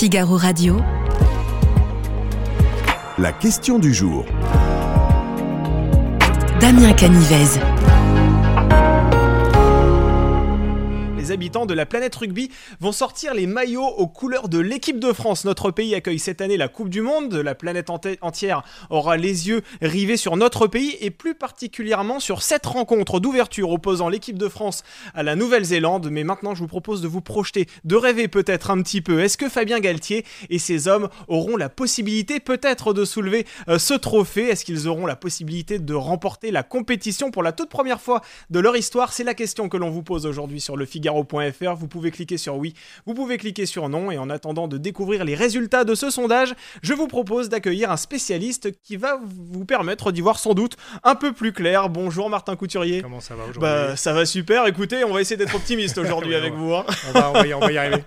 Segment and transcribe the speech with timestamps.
[0.00, 0.80] Figaro Radio.
[3.18, 4.24] La question du jour.
[6.58, 7.60] Damien Canivez.
[11.30, 15.44] Habitants de la planète rugby vont sortir les maillots aux couleurs de l'équipe de France.
[15.44, 17.34] Notre pays accueille cette année la Coupe du Monde.
[17.34, 22.66] La planète entière aura les yeux rivés sur notre pays et plus particulièrement sur cette
[22.66, 24.82] rencontre d'ouverture opposant l'équipe de France
[25.14, 26.08] à la Nouvelle-Zélande.
[26.10, 29.20] Mais maintenant, je vous propose de vous projeter, de rêver peut-être un petit peu.
[29.20, 33.94] Est-ce que Fabien Galtier et ses hommes auront la possibilité peut-être de soulever euh, ce
[33.94, 34.48] trophée?
[34.48, 38.58] Est-ce qu'ils auront la possibilité de remporter la compétition pour la toute première fois de
[38.60, 39.12] leur histoire?
[39.12, 42.56] C'est la question que l'on vous pose aujourd'hui sur le Figaro vous pouvez cliquer sur
[42.56, 42.74] oui,
[43.06, 44.10] vous pouvez cliquer sur non.
[44.10, 47.96] Et en attendant de découvrir les résultats de ce sondage, je vous propose d'accueillir un
[47.96, 51.88] spécialiste qui va vous permettre d'y voir sans doute un peu plus clair.
[51.88, 53.02] Bonjour Martin Couturier.
[53.02, 54.66] Comment ça va aujourd'hui bah, Ça va super.
[54.66, 56.74] Écoutez, on va essayer d'être optimiste aujourd'hui avec vous.
[56.74, 56.84] Hein.
[57.08, 58.02] On, va, y, arriver,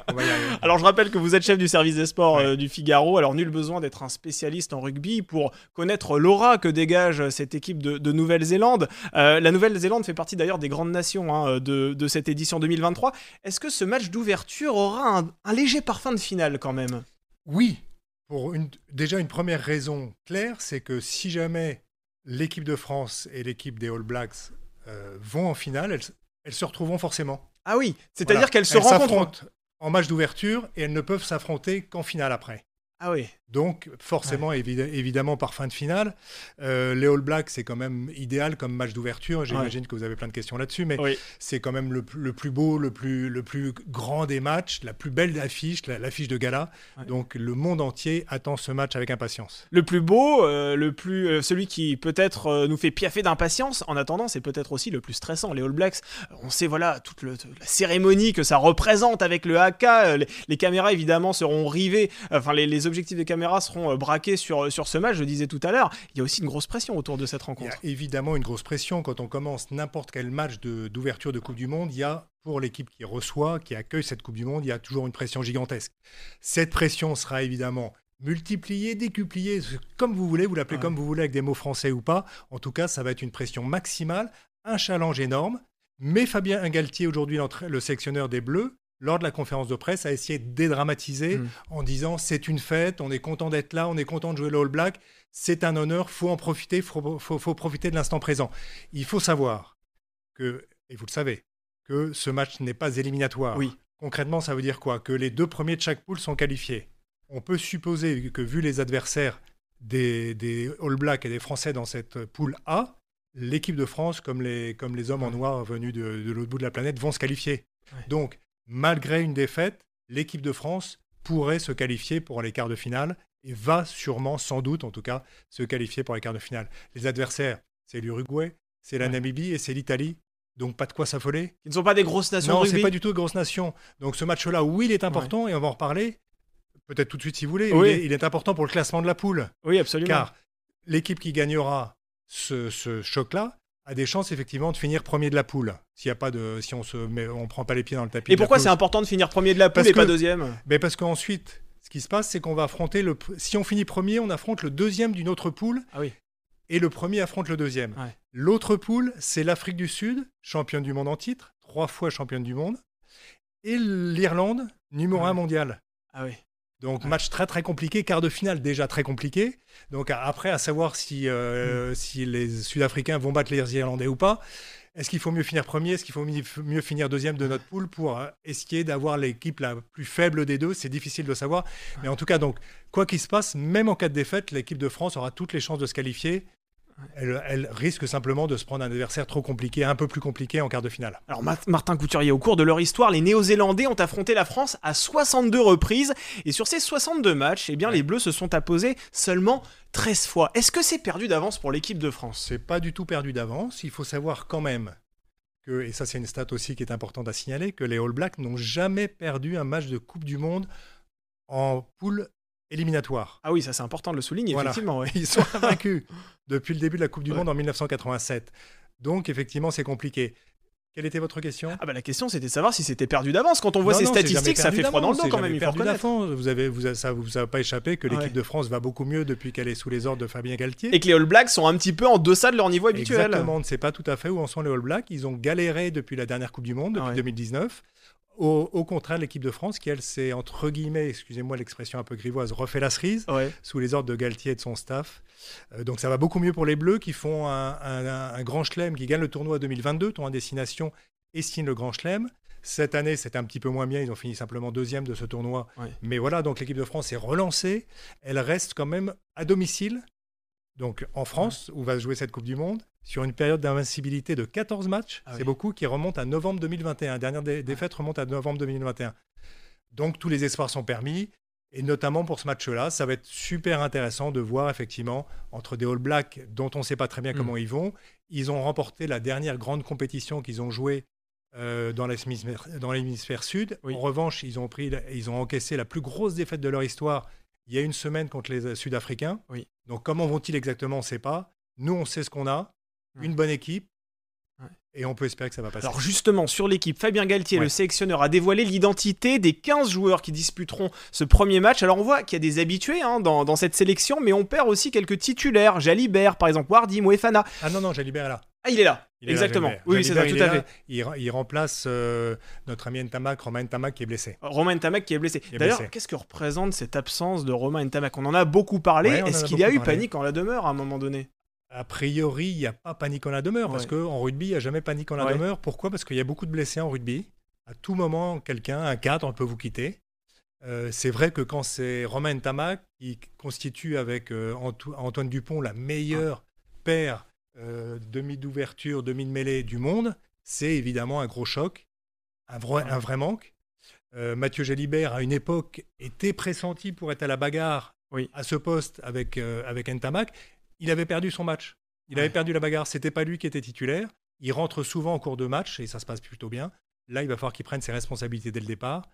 [0.62, 3.18] Alors je rappelle que vous êtes chef du service des sports euh, du Figaro.
[3.18, 7.82] Alors nul besoin d'être un spécialiste en rugby pour connaître l'aura que dégage cette équipe
[7.82, 8.88] de, Nouvelle-Zélande.
[9.16, 13.03] Euh, la Nouvelle-Zélande fait partie d'ailleurs des grandes nations hein, de, de cette édition 2023.
[13.44, 17.04] Est-ce que ce match d'ouverture aura un, léger parfum de finale quand même?
[17.46, 17.80] Oui,
[18.28, 21.84] pour une, déjà une première raison claire, c'est que si jamais
[22.26, 24.52] l'équipe de France et l'équipe des All Blacks
[24.88, 26.00] euh, vont en finale,
[26.44, 27.52] elles, se retrouveront forcément.
[27.66, 32.04] Ah oui, c'est-à-dire qu'elles se rencontrent en match d'ouverture et elles ne peuvent s'affronter qu'en
[32.04, 32.66] finale après.
[33.00, 33.28] Ah oui.
[33.54, 36.16] Donc, forcément, évidemment, par fin de finale.
[36.62, 39.46] Euh, les All Blacks, c'est quand même idéal comme match d'ouverture.
[39.46, 40.98] J'imagine que vous avez plein de questions là-dessus, mais
[41.38, 42.02] c'est quand même le,
[42.34, 46.38] plus beau, le plus, le plus grand des matchs, la plus belle affiche, l'affiche de
[46.38, 46.72] gala.
[47.08, 49.68] Donc, le monde entier attend ce match avec impatience.
[49.70, 53.84] Le plus beau, euh, le plus, euh, celui qui peut-être nous fait piaffer d'impatience.
[53.88, 55.54] En attendant, c'est peut-être aussi le plus stressant.
[55.54, 55.98] Les All Blacks,
[56.42, 60.18] on sait voilà toute la cérémonie que ça représente avec le haka.
[60.18, 62.10] Les, caméras évidemment seront rivées.
[62.32, 65.48] Enfin, les, les objectifs des caméras seront euh, braqués sur, sur ce match, je disais
[65.48, 67.78] tout à l'heure, il y a aussi une grosse pression autour de cette rencontre.
[67.84, 71.40] Il y a évidemment une grosse pression quand on commence n'importe quel match d'ouverture de,
[71.40, 74.46] Coupe du Monde, il y a pour l'équipe qui reçoit, qui accueille cette Coupe du
[74.46, 75.92] Monde, il y a toujours une pression gigantesque.
[76.40, 79.60] Cette pression sera évidemment multipliée, décupliée,
[79.98, 82.26] comme vous voulez, vous l'appelez comme vous voulez avec des mots français ou pas.
[82.50, 84.32] En tout cas, ça va être une pression maximale,
[84.64, 85.60] un challenge énorme.
[86.00, 90.14] Mais Fabien Galtier, aujourd'hui le sélectionneur des Bleus, lors de la conférence de presse, a
[90.14, 91.50] essayé de dédramatiser mm.
[91.72, 94.50] en disant c'est une fête, on est content d'être là, on est content de jouer
[94.50, 95.00] le All Black,
[95.30, 98.50] c'est un honneur, faut en profiter, faut, faut, profiter de l'instant présent.
[98.94, 99.78] Il faut savoir
[100.36, 101.44] que, et vous le savez,
[101.84, 103.58] que ce match n'est pas éliminatoire.
[103.58, 103.76] Oui.
[103.98, 105.00] Concrètement, ça veut dire quoi?
[105.00, 106.88] Que les deux premiers de chaque poule sont qualifiés.
[107.28, 109.42] On peut supposer que vu les adversaires
[109.82, 112.96] des, des All Blacks et des Français dans cette poule A,
[113.34, 116.64] l'équipe de France, comme les, comme les hommes en noir venus de, l'autre bout de
[116.64, 117.66] la planète, vont se qualifier.
[118.08, 123.18] Donc, malgré une défaite, l'équipe de France pourrait se qualifier pour les quarts de finale
[123.44, 126.70] et va sûrement, sans doute en tout cas, se qualifier pour les quarts de finale.
[126.96, 130.18] Les adversaires, c'est l'Uruguay, c'est la Namibie et c'est l'Italie.
[130.56, 131.56] Donc pas de quoi s'affoler.
[131.66, 132.54] Ils ne sont pas des grosses nations.
[132.54, 133.74] Non, c'est pas du tout de grosses nations.
[134.00, 136.20] Donc ce match-là, oui, il est important et on va en reparler.
[136.86, 137.70] Peut-être tout de suite si vous voulez.
[138.04, 139.50] Il, est, important pour le classement de la poule.
[139.64, 140.08] Oui, absolument.
[140.08, 140.36] Car
[140.86, 141.98] l'équipe qui gagnera
[142.28, 142.70] ce
[143.02, 145.76] choc-là a des chances effectivement de finir premier de la poule.
[145.96, 148.04] S'il y a pas de, si on se met, on prend pas les pieds dans
[148.04, 148.32] le tapis.
[148.32, 150.58] Et pourquoi c'est important de finir premier de la poule et pas deuxième?
[150.66, 153.18] Mais parce qu'ensuite, ce qui se passe, c'est qu'on va affronter le.
[153.38, 155.82] Si on finit premier, on affronte le deuxième d'une autre poule.
[155.92, 156.14] Ah oui.
[156.70, 157.94] Et le premier affronte le deuxième.
[158.32, 162.56] L'autre poule, c'est l'Afrique du Sud, championne du monde en titre, trois fois championne du
[162.56, 162.78] monde,
[163.64, 165.82] et l'Irlande, numéro un mondial.
[166.14, 166.34] Ah oui.
[166.84, 169.58] Donc match très très compliqué, quart de finale déjà très compliqué.
[169.92, 171.96] Donc après à savoir si, euh, hmm.
[171.96, 174.42] si les Sud-Africains vont battre les Irlandais ou pas.
[174.96, 177.88] Est-ce qu'il faut mieux finir premier Est-ce qu'il faut mieux finir deuxième de notre poule
[177.88, 180.76] pour euh, essayer d'avoir l'équipe la plus faible des deux?
[180.76, 181.64] C'est difficile de savoir.
[182.04, 182.58] Mais en tout cas, donc,
[182.92, 185.60] quoi qu'il se passe, même en cas de défaite, l'équipe de France aura toutes les
[185.62, 186.46] chances de se qualifier
[187.16, 190.70] elle, risque simplement de se prendre un adversaire trop compliqué, un peu plus compliqué en
[190.70, 191.20] quart de finale.
[191.28, 194.94] Alors Martin Couturier, au cours de leur histoire, les Néo-Zélandais ont affronté la France à
[194.94, 196.14] 62 reprises
[196.46, 200.52] et sur ces 62 matchs, eh bien, les Bleus se sont apposés seulement 13 fois.
[200.54, 202.46] Est-ce que c'est perdu d'avance pour l'équipe de France?
[202.48, 203.84] C'est pas du tout perdu d'avance.
[203.84, 204.96] Il faut savoir quand même
[205.64, 208.12] que, et ça c'est une stat aussi qui est importante à signaler, que les All
[208.12, 210.68] Blacks n'ont jamais perdu un match de Coupe du Monde
[211.48, 212.28] en poule
[213.44, 215.04] Ah oui, ça c'est important de le souligner, effectivement.
[215.16, 216.04] Ils sont invaincus
[216.48, 218.52] depuis le début de la Coupe du Monde en 1987.
[219.00, 220.34] Donc effectivement, c'est compliqué.
[220.96, 221.76] Quelle était votre question?
[221.82, 223.62] Ah bah La question, c'était de savoir si c'était perdu d'avance.
[223.62, 225.58] Quand on voit ces statistiques, ça fait froid dans le dos quand même.
[225.58, 226.30] perdu d'avance.
[226.30, 229.26] Vous avez, vous ça vous a pas échappé que l'équipe de France va beaucoup mieux
[229.26, 230.94] depuis qu'elle est sous les ordres de Fabien Galtier.
[230.94, 233.22] Et que les All Blacks sont un petit peu en deçà de leur niveau habituel.
[233.26, 233.56] Exactement.
[233.56, 235.08] On ne sait pas tout à fait où en sont les All Blacks.
[235.10, 237.82] Ils ont galéré depuis la dernière Coupe du Monde, depuis 2019.
[238.38, 242.16] Au, au contraire, l'équipe de France, qui elle s'est, entre guillemets, excusez-moi l'expression un peu
[242.16, 243.52] grivoise, refait la cerise Ouais.
[243.62, 245.22] sous les ordres de Galtier et de son staff.
[245.74, 248.64] Euh, donc ça va beaucoup mieux pour les Bleus qui font un, un- un grand
[248.64, 250.92] chelem, qui gagnent le tournoi 2022, tournoi destination,
[251.34, 252.28] et signent le grand chelem.
[252.66, 255.26] Cette année, c'était un petit peu moins bien, ils ont fini simplement deuxième de ce
[255.26, 255.68] tournoi.
[255.78, 255.92] Ouais.
[256.02, 257.86] Mais voilà, donc l'équipe de France est relancée.
[258.22, 260.02] Elle reste quand même à domicile,
[260.78, 264.36] donc en France, où va se jouer cette Coupe du Monde, sur une période d'invincibilité
[264.36, 265.22] de 14 matchs.
[265.26, 265.44] Ah c'est oui.
[265.46, 267.12] beaucoup, qui remonte à novembre 2021.
[267.14, 269.14] La dernière dé- défaite remonte à novembre 2021.
[269.92, 271.30] Donc tous les espoirs sont permis.
[271.76, 275.86] Et notamment pour ce match-là, ça va être super intéressant de voir effectivement entre des
[275.88, 277.38] All Blacks dont on ne sait pas très bien Mm.
[277.38, 277.94] comment ils vont.
[278.30, 281.04] Ils ont remporté la dernière grande compétition qu'ils ont jouée
[281.56, 282.08] euh, dans
[282.92, 283.80] l'hémisphère sud.
[283.84, 283.94] Oui.
[283.96, 287.28] En revanche, ils ont, pris, ils ont encaissé la plus grosse défaite de leur histoire
[287.68, 289.40] il y a une semaine contre les euh, Sud-Africains.
[289.50, 289.68] Oui.
[289.88, 291.54] Donc comment vont-ils exactement, on ne sait pas.
[291.78, 292.74] Nous, on sait ce qu'on a,
[293.16, 293.26] Ouais.
[293.28, 293.88] une bonne équipe,
[294.60, 294.68] Ouais.
[294.96, 295.86] et on peut espérer que ça va passer.
[295.86, 297.66] Alors justement, sur l'équipe, Fabien Galtier, Ouais.
[297.66, 301.84] le sélectionneur, a dévoilé l'identité des 15 joueurs qui disputeront ce premier match.
[301.84, 304.46] Alors on voit qu'il y a des habitués hein, dans, dans cette sélection, mais on
[304.46, 305.80] perd aussi quelques titulaires.
[305.80, 307.44] Jalibert, par exemple, Wardy, Moefana.
[307.62, 308.42] ah non, non, Jalibert est là.
[308.66, 309.08] Ah, il est là.
[309.22, 309.72] Il est là, Exactement.
[309.86, 310.66] Oui, c'est ça, tout à fait.
[310.88, 312.36] Il, re- il remplace euh,
[312.68, 314.38] notre ami Ntamak, Romain Ntamak, qui est blessé.
[314.42, 315.42] Romain Ntamak qui est blessé.
[315.54, 318.18] D'ailleurs, qu'est-ce que représente cette absence de Romain Ntamak?
[318.18, 319.10] On en a beaucoup parlé.
[319.22, 319.94] Ouais, Est-ce qu'il y a eu parlé.
[319.98, 321.30] panique en la demeure à un moment donné?
[321.70, 323.90] A priori, il n'y a pas panique en la demeure, parce Ouais.
[323.90, 325.34] qu'en rugby, il n'y a jamais panique en la Ouais.
[325.34, 325.58] demeure.
[325.58, 325.90] Pourquoi?
[325.90, 327.26] Parce qu'il y a beaucoup de blessés en rugby.
[327.66, 330.00] À tout moment, quelqu'un, un cadre, peut vous quitter.
[330.66, 335.62] Euh, c'est vrai que quand c'est Romain Ntamak, qui constitue avec euh, Anto- Antoine Dupont
[335.62, 336.44] la meilleure
[336.84, 337.26] paire
[337.58, 341.88] euh, demi d'ouverture, demi de mêlée du monde, c'est évidemment un gros choc,
[342.48, 343.54] un vrai, un vrai manque.
[344.16, 348.30] Euh, Mathieu Jalibert, à une époque, était pressenti pour être à la bagarre Oui.
[348.34, 350.32] à ce poste avec, euh, avec Ntamak.
[350.80, 351.76] Il avait perdu son match.
[352.10, 352.86] Il avait perdu la bagarre.
[352.86, 354.10] C'était pas lui qui était titulaire.
[354.40, 356.72] Il rentre souvent en cours de match et ça se passe plutôt bien.
[357.08, 359.10] Là, il va falloir qu'il prenne ses responsabilités dès le départ.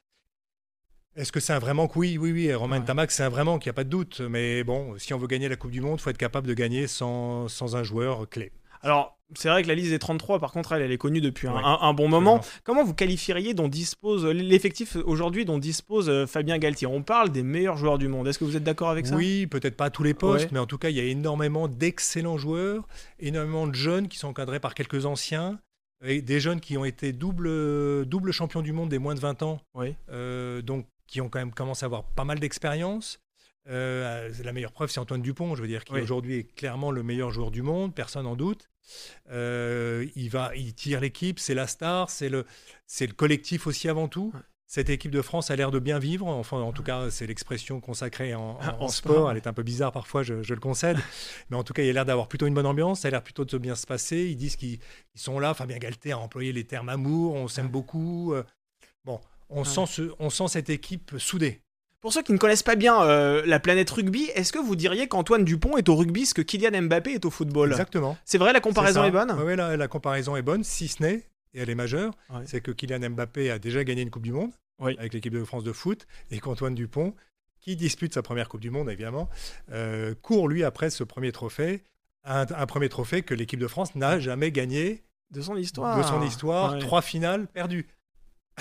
[1.16, 1.96] Est-ce que c'est un vrai manque?
[1.96, 2.54] Oui, oui, oui.
[2.54, 2.86] Romain Ouais.
[2.86, 4.22] Tamac, c'est un vrai manque, il n'y a pas de doute.
[4.22, 6.54] Mais bon, si on veut gagner la Coupe du Monde, il faut être capable de
[6.54, 8.52] gagner sans, sans un joueur clé.
[8.82, 11.48] Alors, c'est vrai que la liste des 33, par contre, elle, elle est connue depuis
[11.48, 11.62] un, Ouais.
[11.64, 12.38] un- un bon moment.
[12.38, 12.62] Absolument.
[12.64, 16.88] Comment vous qualifieriez dont dispose l'effectif aujourd'hui dont dispose euh, Fabien Galtier?
[16.88, 18.28] On parle des meilleurs joueurs du monde.
[18.28, 19.16] Est-ce que vous êtes d'accord avec ça?
[19.16, 20.50] Oui, peut-être pas à tous les postes, Ouais.
[20.54, 22.88] mais en tout cas, il y a énormément d'excellents joueurs,
[23.20, 25.60] énormément de jeunes qui sont encadrés par quelques anciens,
[26.06, 29.42] et des jeunes qui ont été double, double champions du monde des moins de 20
[29.44, 29.96] ans, Oui.
[30.10, 33.20] euh, donc qui ont quand même commencé à avoir pas mal d'expérience.
[33.68, 36.02] Euh, la meilleure preuve, c'est Antoine Dupont, je veux dire, qui Oui.
[36.02, 38.70] aujourd'hui est clairement le meilleur joueur du monde, personne n'en doute.
[39.32, 42.46] Euh, il, va, il tire l'équipe, c'est la star, c'est le,
[42.88, 44.32] c'est le collectif aussi avant tout.
[44.34, 44.40] Ouais.
[44.66, 46.28] Cette équipe de France a l'air de bien vivre.
[46.28, 49.32] Enfin, en tout cas, c'est l'expression consacrée en, en- En en sport.
[49.32, 50.98] Elle est un peu bizarre parfois, je, je le concède.
[51.50, 53.00] Mais en tout cas, il a l'air d'avoir plutôt une bonne ambiance.
[53.02, 54.28] Ça a l'air plutôt de bien se passer.
[54.30, 54.80] Ils disent qu'ils
[55.16, 55.56] ils sont là.
[55.56, 57.34] Fabien Galté a employé les termes amour.
[57.34, 57.72] On s'aime Ouais.
[57.72, 58.34] beaucoup.
[58.34, 58.44] Euh,
[59.06, 59.20] Bon,
[59.50, 59.66] on, Ouais.
[59.66, 61.62] sent ce- on sent cette équipe soudée.
[62.02, 65.08] Pour ceux qui ne connaissent pas bien euh, la planète rugby, est-ce que vous diriez
[65.10, 67.72] qu'Antoine Dupont est au rugby ce que Kylian Mbappé est au football?
[67.72, 68.18] Exactement.
[68.24, 71.04] C'est vrai, la comparaison est, bonne Oui, oui, la, la comparaison est bonne, si ce
[71.04, 72.44] n'est, et elle est majeure, Ouais.
[72.46, 74.96] c'est que Kylian Mbappé a déjà gagné une Coupe du Monde Oui.
[74.98, 77.14] avec l'équipe de France de foot, et qu'Antoine Dupont,
[77.60, 79.28] qui dispute sa première Coupe du Monde évidemment,
[79.74, 81.84] euh, court lui après ce premier trophée,
[82.24, 85.98] un, un premier trophée que l'équipe de France n'a jamais gagné De son histoire.
[85.98, 86.80] de son histoire, Ouais.
[86.80, 87.88] trois finales perdues.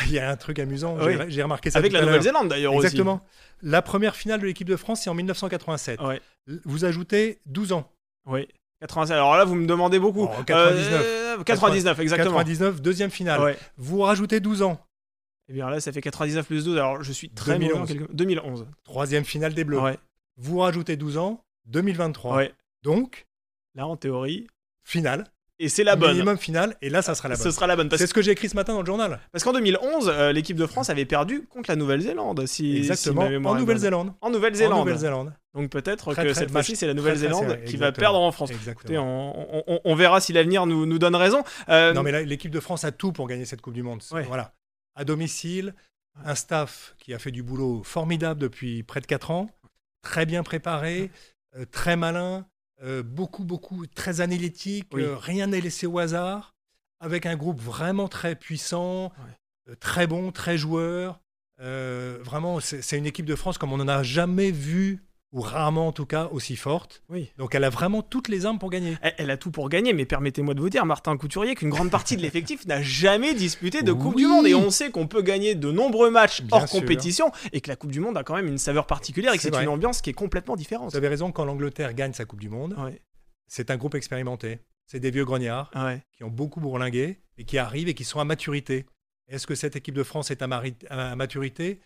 [0.07, 1.15] Il y a un truc amusant, Oui.
[1.29, 2.03] j'ai- remarqué ça Avec la.
[2.03, 2.87] Nouvelle-Zélande d'ailleurs aussi.
[2.87, 3.21] Exactement.
[3.63, 6.01] La première finale de l'équipe de France, c'est en 1987.
[6.01, 6.21] Ouais.
[6.65, 7.91] Vous ajoutez 12 ans.
[8.27, 8.47] Oui.
[8.81, 9.15] 87.
[9.15, 10.29] Alors là, vous me demandez beaucoup.
[10.31, 11.03] Oh, 99.
[11.05, 12.31] Euh, 99, exactement.
[12.37, 13.41] 99, deuxième finale.
[13.41, 13.59] Ouais.
[13.77, 14.81] Vous rajoutez 12 ans.
[15.49, 16.77] Et bien là, ça fait 99 plus 12.
[16.77, 17.89] Alors je suis très mauvais en 2011.
[17.89, 18.07] calcul.
[18.15, 18.67] 2011.
[18.85, 19.81] Troisième finale des Bleus.
[19.81, 19.99] Ouais.
[20.37, 22.37] Vous rajoutez 12 ans, 2023.
[22.37, 22.53] Ouais.
[22.85, 23.27] Donc,
[23.75, 24.47] Là, en théorie.
[24.85, 25.25] finale.
[25.61, 26.13] Et c'est la bonne.
[26.13, 26.77] Minimum finale.
[26.83, 27.53] Et là, ça sera la Ce bonne.
[27.53, 27.89] sera la bonne.
[27.97, 29.19] C'est ce que j'ai écrit ce matin dans le journal.
[29.33, 32.47] parce qu'en 2011, euh, l'équipe de France avait perdu contre la Nouvelle-Zélande.
[32.47, 33.29] Si, Exactement.
[33.29, 33.55] si en.
[33.57, 34.13] Nouvelle-Zélande.
[34.21, 34.79] En Nouvelle-Zélande.
[34.81, 35.33] Nouvelle-Zélande.
[35.55, 38.51] Donc peut-être que cette fois-ci, c'est la Nouvelle-Zélande qui va perdre en France.
[38.53, 38.79] Exactement.
[38.81, 41.43] Écoutez, on, on- on verra si l'avenir nous, nous donne raison.
[41.69, 44.01] Euh, Non, mais l'équipe de France a tout pour gagner cette Coupe du Monde.
[44.13, 44.23] Ouais.
[44.23, 44.53] Voilà.
[44.95, 45.75] À domicile,
[46.25, 49.49] un staff qui a fait du boulot formidable depuis près de 4 ans,
[50.03, 51.11] très bien préparé,
[51.57, 52.47] euh, très malin,
[52.83, 55.03] euh, beaucoup, beaucoup, très analytique, Oui.
[55.03, 56.55] euh, rien n'est laissé au hasard,
[57.01, 59.13] avec un groupe vraiment très puissant,
[59.69, 61.21] euh, très bon, très joueur.
[61.59, 65.93] Vraiment, c'est une équipe de France comme on n'en a jamais vu, ou rarement en
[65.93, 67.03] tout cas, aussi forte.
[67.11, 67.31] Oui.
[67.37, 68.97] Donc elle a vraiment toutes les armes pour gagner.
[69.03, 71.91] Elle, elle a tout pour gagner, mais permettez-moi de vous dire, Martin Couturier, qu'une grande
[71.91, 74.47] partie de l'effectif n'a jamais disputé de Coupe du Monde.
[74.47, 76.81] Et on sait qu'on peut gagner de nombreux matchs Bien hors sûr.
[76.81, 79.43] compétition et que la Coupe du Monde a quand même une saveur particulière et que
[79.43, 80.91] C'est une ambiance qui est complètement différente.
[80.93, 83.01] Vous avez raison, quand l'Angleterre gagne sa Coupe du Monde, Ouais.
[83.49, 84.61] c'est un groupe expérimenté.
[84.87, 86.01] C'est des vieux grognards Ouais.
[86.17, 88.87] qui ont beaucoup bourlingué et qui arrivent et qui sont à maturité.
[89.29, 90.47] Est-ce que cette équipe de France est à,
[90.89, 91.81] à maturité?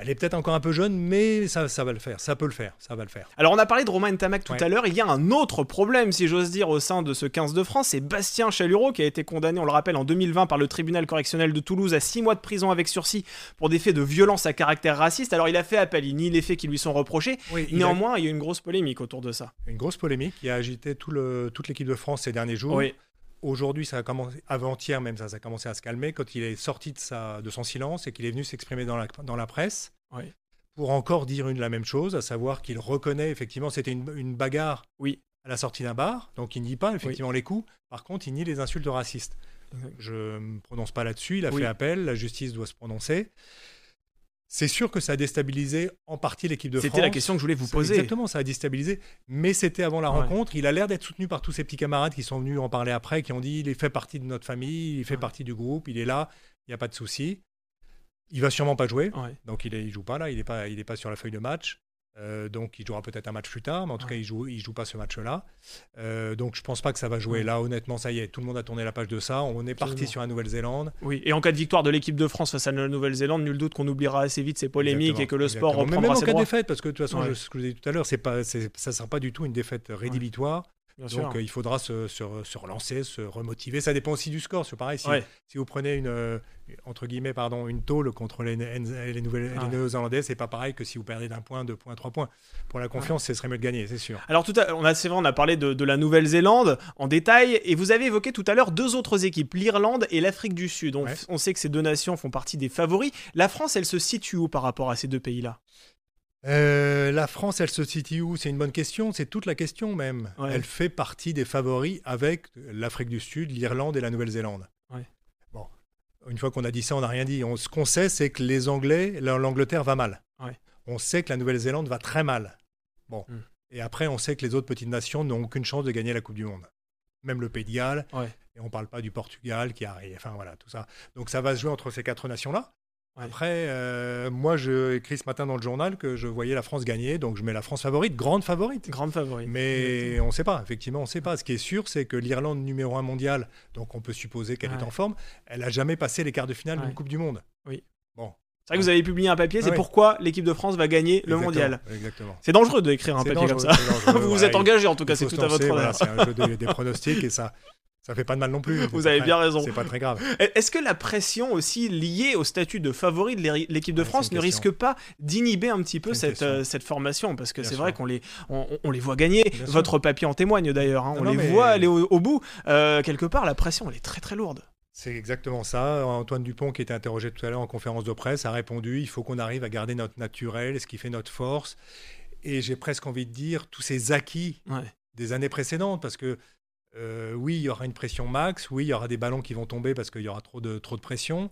[0.00, 2.20] Elle est peut-être encore un peu jeune, mais ça, ça va le faire.
[2.20, 2.72] Ça peut le faire.
[2.78, 3.28] Ça va le faire.
[3.36, 4.86] Alors, on a parlé de Romain Ntamak tout à l'heure.
[4.86, 7.62] Il y a un autre problème, si j'ose dire, au sein de ce 15 de
[7.62, 7.88] France.
[7.88, 11.06] C'est Bastien Chalureau qui a été condamné, on le rappelle, en 2020 par le tribunal
[11.06, 13.24] correctionnel de Toulouse à 6 mois de prison avec sursis
[13.56, 15.32] pour des faits de violence à caractère raciste.
[15.32, 16.04] Alors, il a fait appel.
[16.04, 17.38] Il nie les faits qui lui sont reprochés.
[17.72, 19.52] Néanmoins, il y a une grosse polémique autour de ça.
[19.66, 22.74] Une grosse polémique qui a agité tout le, toute l'équipe de France ces derniers jours.
[22.74, 22.94] Oui.
[23.42, 26.56] Aujourd'hui, ça a commencé, avant-hier même, ça, a commencé à se calmer quand il est
[26.56, 29.46] sorti de, sa, de son silence et qu'il est venu s'exprimer dans la, dans la
[29.46, 29.92] presse.
[30.12, 30.32] Oui
[30.74, 34.82] pour encore dire une la même chose, à savoir qu'il reconnaît effectivement c'était une, bagarre
[34.98, 35.20] oui.
[35.44, 38.32] à la sortie d'un bar, donc il nie pas effectivement les coups, par contre il
[38.32, 39.36] nie les insultes racistes.
[39.98, 43.30] Je ne me prononce pas là-dessus, il a fait appel, la justice doit se prononcer.
[44.52, 46.90] C'est sûr que ça a déstabilisé en partie l'équipe de France.
[46.90, 47.94] C'était la question que je voulais vous poser.
[47.94, 48.98] Exactement, ça a déstabilisé.
[49.28, 50.56] Mais c'était avant la rencontre.
[50.56, 52.90] Il a l'air d'être soutenu par tous ses petits camarades qui sont venus en parler
[52.90, 55.86] après, qui ont dit il fait partie de notre famille, il fait partie du groupe,
[55.86, 56.28] il est là,
[56.66, 57.42] il n'y a pas de souci.
[58.32, 59.12] Il va sûrement pas jouer,
[59.44, 61.30] donc il, ne joue pas là, il n'est pas, il est pas sur la feuille
[61.30, 61.80] de match.
[62.20, 64.46] Euh, donc il jouera peut-être un match plus tard, mais en tout cas il joue,
[64.46, 65.44] il joue pas ce match-là.
[65.98, 67.42] Euh, donc je pense pas que ça va jouer.
[67.42, 69.42] Là honnêtement ça y est, tout le monde a tourné la page de ça.
[69.42, 70.92] On est parti sur la Nouvelle-Zélande.
[71.02, 73.56] Oui, et en cas de victoire de l'équipe de France face à la Nouvelle-Zélande, nul
[73.56, 76.20] doute qu'on oubliera assez vite ces polémiques et que le sport reprendra Mais même en
[76.20, 77.88] cas de défaite, parce que de toute façon, ce que je vous ai dit tout
[77.88, 80.64] à l'heure, c'est pas, ça ne sera pas du tout une défaite rédhibitoire.
[81.08, 82.22] Donc euh, il faudra se, se,
[82.58, 83.80] relancer, se remotiver.
[83.80, 84.66] Ça dépend aussi du score.
[84.66, 84.98] C'est pareil.
[84.98, 85.08] Si,
[85.48, 86.38] si, vous prenez une euh,
[86.84, 90.84] entre guillemets pardon une tôle contre les, les nouvelles les Néo-Zélandais, c'est pas pareil que
[90.84, 92.28] si vous perdez d'un point, deux points, trois points.
[92.68, 94.20] Pour la confiance, ce serait mieux de gagner, c'est sûr.
[94.28, 97.08] Alors tout à, on a c'est vrai, on a parlé de, de la Nouvelle-Zélande en
[97.08, 100.68] détail et vous avez évoqué tout à l'heure deux autres équipes, l'Irlande et l'Afrique du
[100.68, 100.96] Sud.
[100.96, 103.12] On, on sait que ces deux nations font partie des favoris.
[103.34, 105.60] La France, elle se situe où par rapport à ces deux pays-là?
[106.46, 108.36] Euh, la France, elle se situe où?
[108.36, 110.32] C'est une bonne question, c'est toute la question même.
[110.48, 114.68] Elle fait partie des favoris avec l'Afrique du Sud, l'Irlande et la Nouvelle-Zélande.
[115.52, 115.66] Bon,
[116.28, 117.42] une fois qu'on a dit ça, on n'a rien dit.
[117.56, 120.22] ce qu'on sait, c'est que les Anglais, l'Angleterre va mal.
[120.86, 122.58] On sait que la Nouvelle-Zélande va très mal.
[123.08, 123.40] Bon, hmm.
[123.70, 126.20] et après, on sait que les autres petites nations n'ont aucune chance de gagner la
[126.20, 126.66] Coupe du Monde.
[127.22, 128.06] Même le Pays de Galles.
[128.56, 130.16] Et on ne parle pas du Portugal qui arrive.
[130.16, 130.86] Enfin voilà, tout ça.
[131.14, 132.72] Donc ça va se jouer entre ces quatre nations-là.
[133.16, 136.84] Après, euh, moi, j'ai écrit ce matin dans le journal que je voyais la France
[136.84, 138.88] gagner, donc je mets la France favorite, grande favorite.
[138.88, 139.48] Grande favorite.
[139.48, 141.36] Mais on ne sait pas, effectivement, on ne sait pas.
[141.36, 144.72] Ce qui est sûr, c'est que l'Irlande numéro un mondial, donc on peut supposer qu'elle
[144.72, 145.14] est en forme,
[145.46, 147.42] elle n'a jamais passé les quarts de finale d'une Coupe du Monde.
[147.66, 147.82] Oui.
[148.16, 148.32] Bon.
[148.64, 151.22] C'est vrai que vous avez publié un papier, c'est pourquoi l'équipe de France va gagner
[151.26, 151.80] le mondial.
[151.92, 152.36] Exactement.
[152.40, 153.72] C'est dangereux d'écrire un papier comme ça.
[154.14, 155.94] vous vous êtes engagé en tout cas, c'est tout à votre honneur.
[155.94, 157.52] c'est un jeu des pronostics et ça,
[158.10, 158.86] ça fait pas de mal non plus.
[158.88, 159.60] Vous avez bien raison.
[159.64, 160.20] C'est pas très grave.
[160.56, 164.40] Est-ce que la pression aussi liée au statut de favori de l'équipe de France ne
[164.40, 167.36] risque pas d'inhiber un petit peu cette, euh, cette formation?
[167.36, 169.44] Parce que c'est vrai qu'on les, on, les voit gagner.
[169.66, 171.06] Votre papier en témoigne d'ailleurs.
[171.06, 171.14] Hein.
[171.18, 172.40] On les voit aller au, bout.
[172.66, 174.64] Euh, quelque part, la pression, elle est très très lourde.
[174.92, 176.04] C'est exactement ça.
[176.04, 179.08] Antoine Dupont, qui était interrogé tout à l'heure en conférence de presse, a répondu il
[179.08, 181.76] faut qu'on arrive à garder notre naturel, ce qui fait notre force.
[182.42, 184.62] Et j'ai presque envie de dire tous ces acquis
[185.14, 186.38] des années précédentes, parce que
[186.96, 189.54] euh, oui, il y aura une pression max, oui, il y aura des ballons qui
[189.54, 191.50] vont tomber parce qu'il y aura trop de, trop de pression.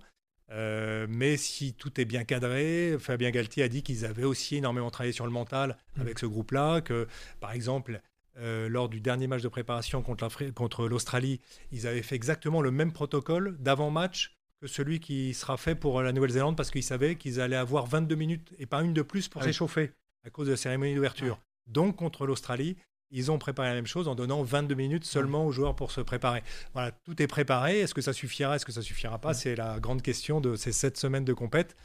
[0.50, 4.90] Euh, mais si tout est bien cadré, Fabien Galtier a dit qu'ils avaient aussi énormément
[4.90, 6.00] travaillé sur le mental mmh.
[6.00, 7.07] avec ce groupe-là, que
[7.38, 8.00] par exemple,
[8.38, 11.40] euh, lors du dernier match de préparation contre l'Australie,
[11.71, 16.12] ils avaient fait exactement le même protocole d'avant-match que celui qui sera fait pour la
[16.12, 19.42] Nouvelle-Zélande parce qu'ils savaient qu'ils allaient avoir 22 minutes et pas une de plus pour
[19.42, 19.92] ah s'échauffer
[20.25, 21.40] à cause de la cérémonie d'ouverture.
[21.66, 22.76] Donc contre l'Australie,
[23.10, 26.00] ils ont préparé la même chose en donnant 22 minutes seulement aux joueurs pour se
[26.00, 26.42] préparer.
[26.74, 27.80] Voilà, tout est préparé.
[27.80, 29.34] Est-ce que ça suffira Est-ce que ça suffira pas?
[29.34, 31.76] C'est la grande question de ces sept semaines de compète.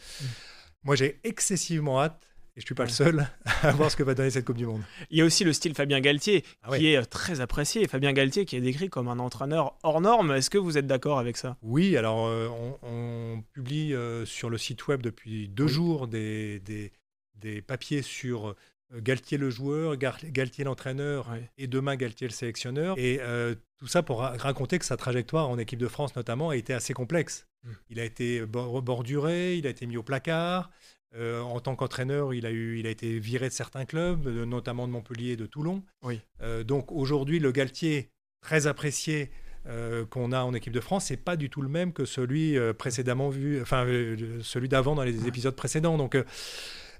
[0.83, 3.27] Moi, j'ai excessivement hâte et je suis pas le seul
[3.63, 4.83] à voir ce que va donner cette Coupe du Monde.
[5.09, 7.87] Il y a aussi le style Fabien Galtier ah qui est euh, très apprécié.
[7.87, 10.31] Fabien Galtier qui est décrit comme un entraîneur hors norme.
[10.33, 11.57] Est-ce que vous êtes d'accord avec ça?
[11.63, 12.49] Oui, alors euh,
[12.83, 16.91] on, publie euh, sur le site web depuis deux jours des, des,
[17.35, 18.55] des, papiers sur
[19.01, 22.97] Galtier le joueur, Galtier l'entraîneur et demain Galtier le sélectionneur.
[22.97, 26.55] Et euh, tout ça pour raconter que sa trajectoire en équipe de France notamment a
[26.55, 27.47] été assez complexe.
[27.63, 27.71] Hmm.
[27.89, 30.69] Il a été borduré, il a été mis au placard.
[31.15, 34.91] Euh, en tant qu'entraîneur, il, a il a été viré de certains clubs, notamment de
[34.91, 35.83] Montpellier et de Toulon.
[36.65, 38.09] donc aujourd'hui, le Galtier,
[38.41, 39.31] très apprécié,
[40.09, 43.29] qu'on a en équipe de France, c'est pas du tout le même que celui précédemment
[43.29, 43.85] vu, enfin
[44.41, 45.97] celui d'avant dans les épisodes précédents.
[45.97, 46.17] Donc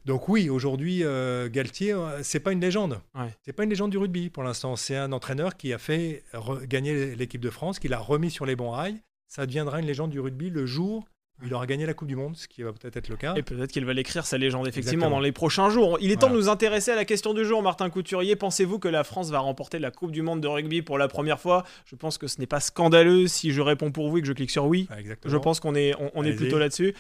[0.06, 3.00] donc oui, aujourd'hui, euh, Galtier, euh, c'est pas une légende.
[3.44, 4.76] C'est pas une légende du rugby pour l'instant.
[4.76, 6.24] C'est un entraîneur qui a fait
[6.64, 8.98] gagner l'équipe de France, qui l'a remis sur les bons rails.
[9.28, 11.06] Ça deviendra une légende du rugby le jour
[11.46, 13.34] il aura gagné la Coupe du Monde, ce qui va peut-être être le cas.
[13.36, 15.16] Et peut-être qu'il va l'écrire sa légende effectivement Exactement.
[15.18, 15.98] dans les prochains jours.
[16.00, 16.36] Il est temps Voilà.
[16.36, 18.36] de nous intéresser à la question du jour, Martin Couturier.
[18.38, 21.40] Pensez-vous que la France va remporter la Coupe du Monde de rugby pour la première
[21.42, 21.66] fois?
[21.86, 24.34] Je pense que ce n'est pas scandaleux si je réponds pour oui et que je
[24.34, 24.88] clique sur oui.
[24.90, 25.32] Ah, exactement.
[25.34, 26.94] Je pense qu'on est, on, on est plutôt là-dessus.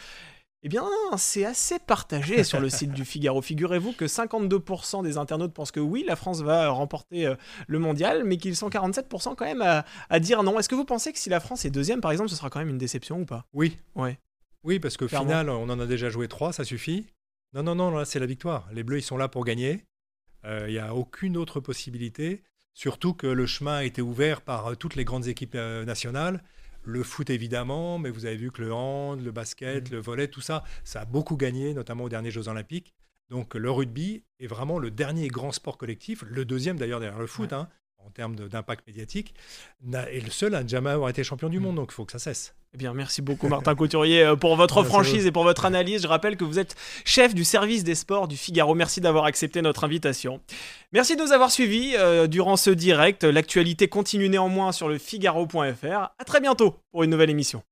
[0.66, 0.86] Eh bien,
[1.18, 3.42] c'est assez partagé sur le site du Figaro.
[3.42, 7.36] Figurez-vous que 52% des internautes pensent que oui, la France va remporter euh,
[7.68, 10.58] le mondial, mais qu'ils sont 47% quand même à, à dire non.
[10.58, 12.60] Est-ce que vous pensez que si la France est deuxième, par exemple, ce sera quand
[12.60, 13.46] même une déception ou pas?
[13.54, 13.78] Oui.
[13.96, 14.18] Ouais.
[14.64, 17.08] Oui, parce qu'au final, on en a déjà joué trois, ça suffit.
[17.54, 18.68] Non, non, non, là, c'est la victoire.
[18.72, 19.84] Les Bleus, ils sont là pour gagner.
[20.46, 22.42] Euh, Il n'y a aucune autre possibilité.
[22.74, 26.42] Surtout que le chemin a été ouvert par euh, toutes les grandes équipes euh, nationales.
[26.86, 29.94] Le foot, évidemment, mais vous avez vu que le hand, le basket, Mm.
[29.94, 32.94] le volley, tout ça, ça a beaucoup gagné, notamment aux derniers Jeux Olympiques.
[33.30, 37.26] Donc le rugby est vraiment le dernier grand sport collectif, le deuxième d'ailleurs derrière le
[37.28, 37.70] foot, hein,
[38.06, 39.34] en termes d'impact médiatique,
[40.12, 41.64] et le seul à ne jamais avoir été champion du Mm.
[41.64, 41.76] monde.
[41.76, 42.54] Donc il faut que ça cesse.
[42.76, 46.02] Eh bien, merci beaucoup Martin Couturier euh, pour votre Merci franchise et pour votre analyse.
[46.04, 48.74] Je rappelle que vous êtes chef du service des sports du Figaro.
[48.74, 50.42] Merci d'avoir accepté notre invitation.
[50.92, 53.24] Merci de nous avoir suivis euh, durant ce direct.
[53.24, 56.12] L'actualité continue néanmoins sur le figaro.fr.
[56.18, 57.64] À très bientôt pour une nouvelle émission.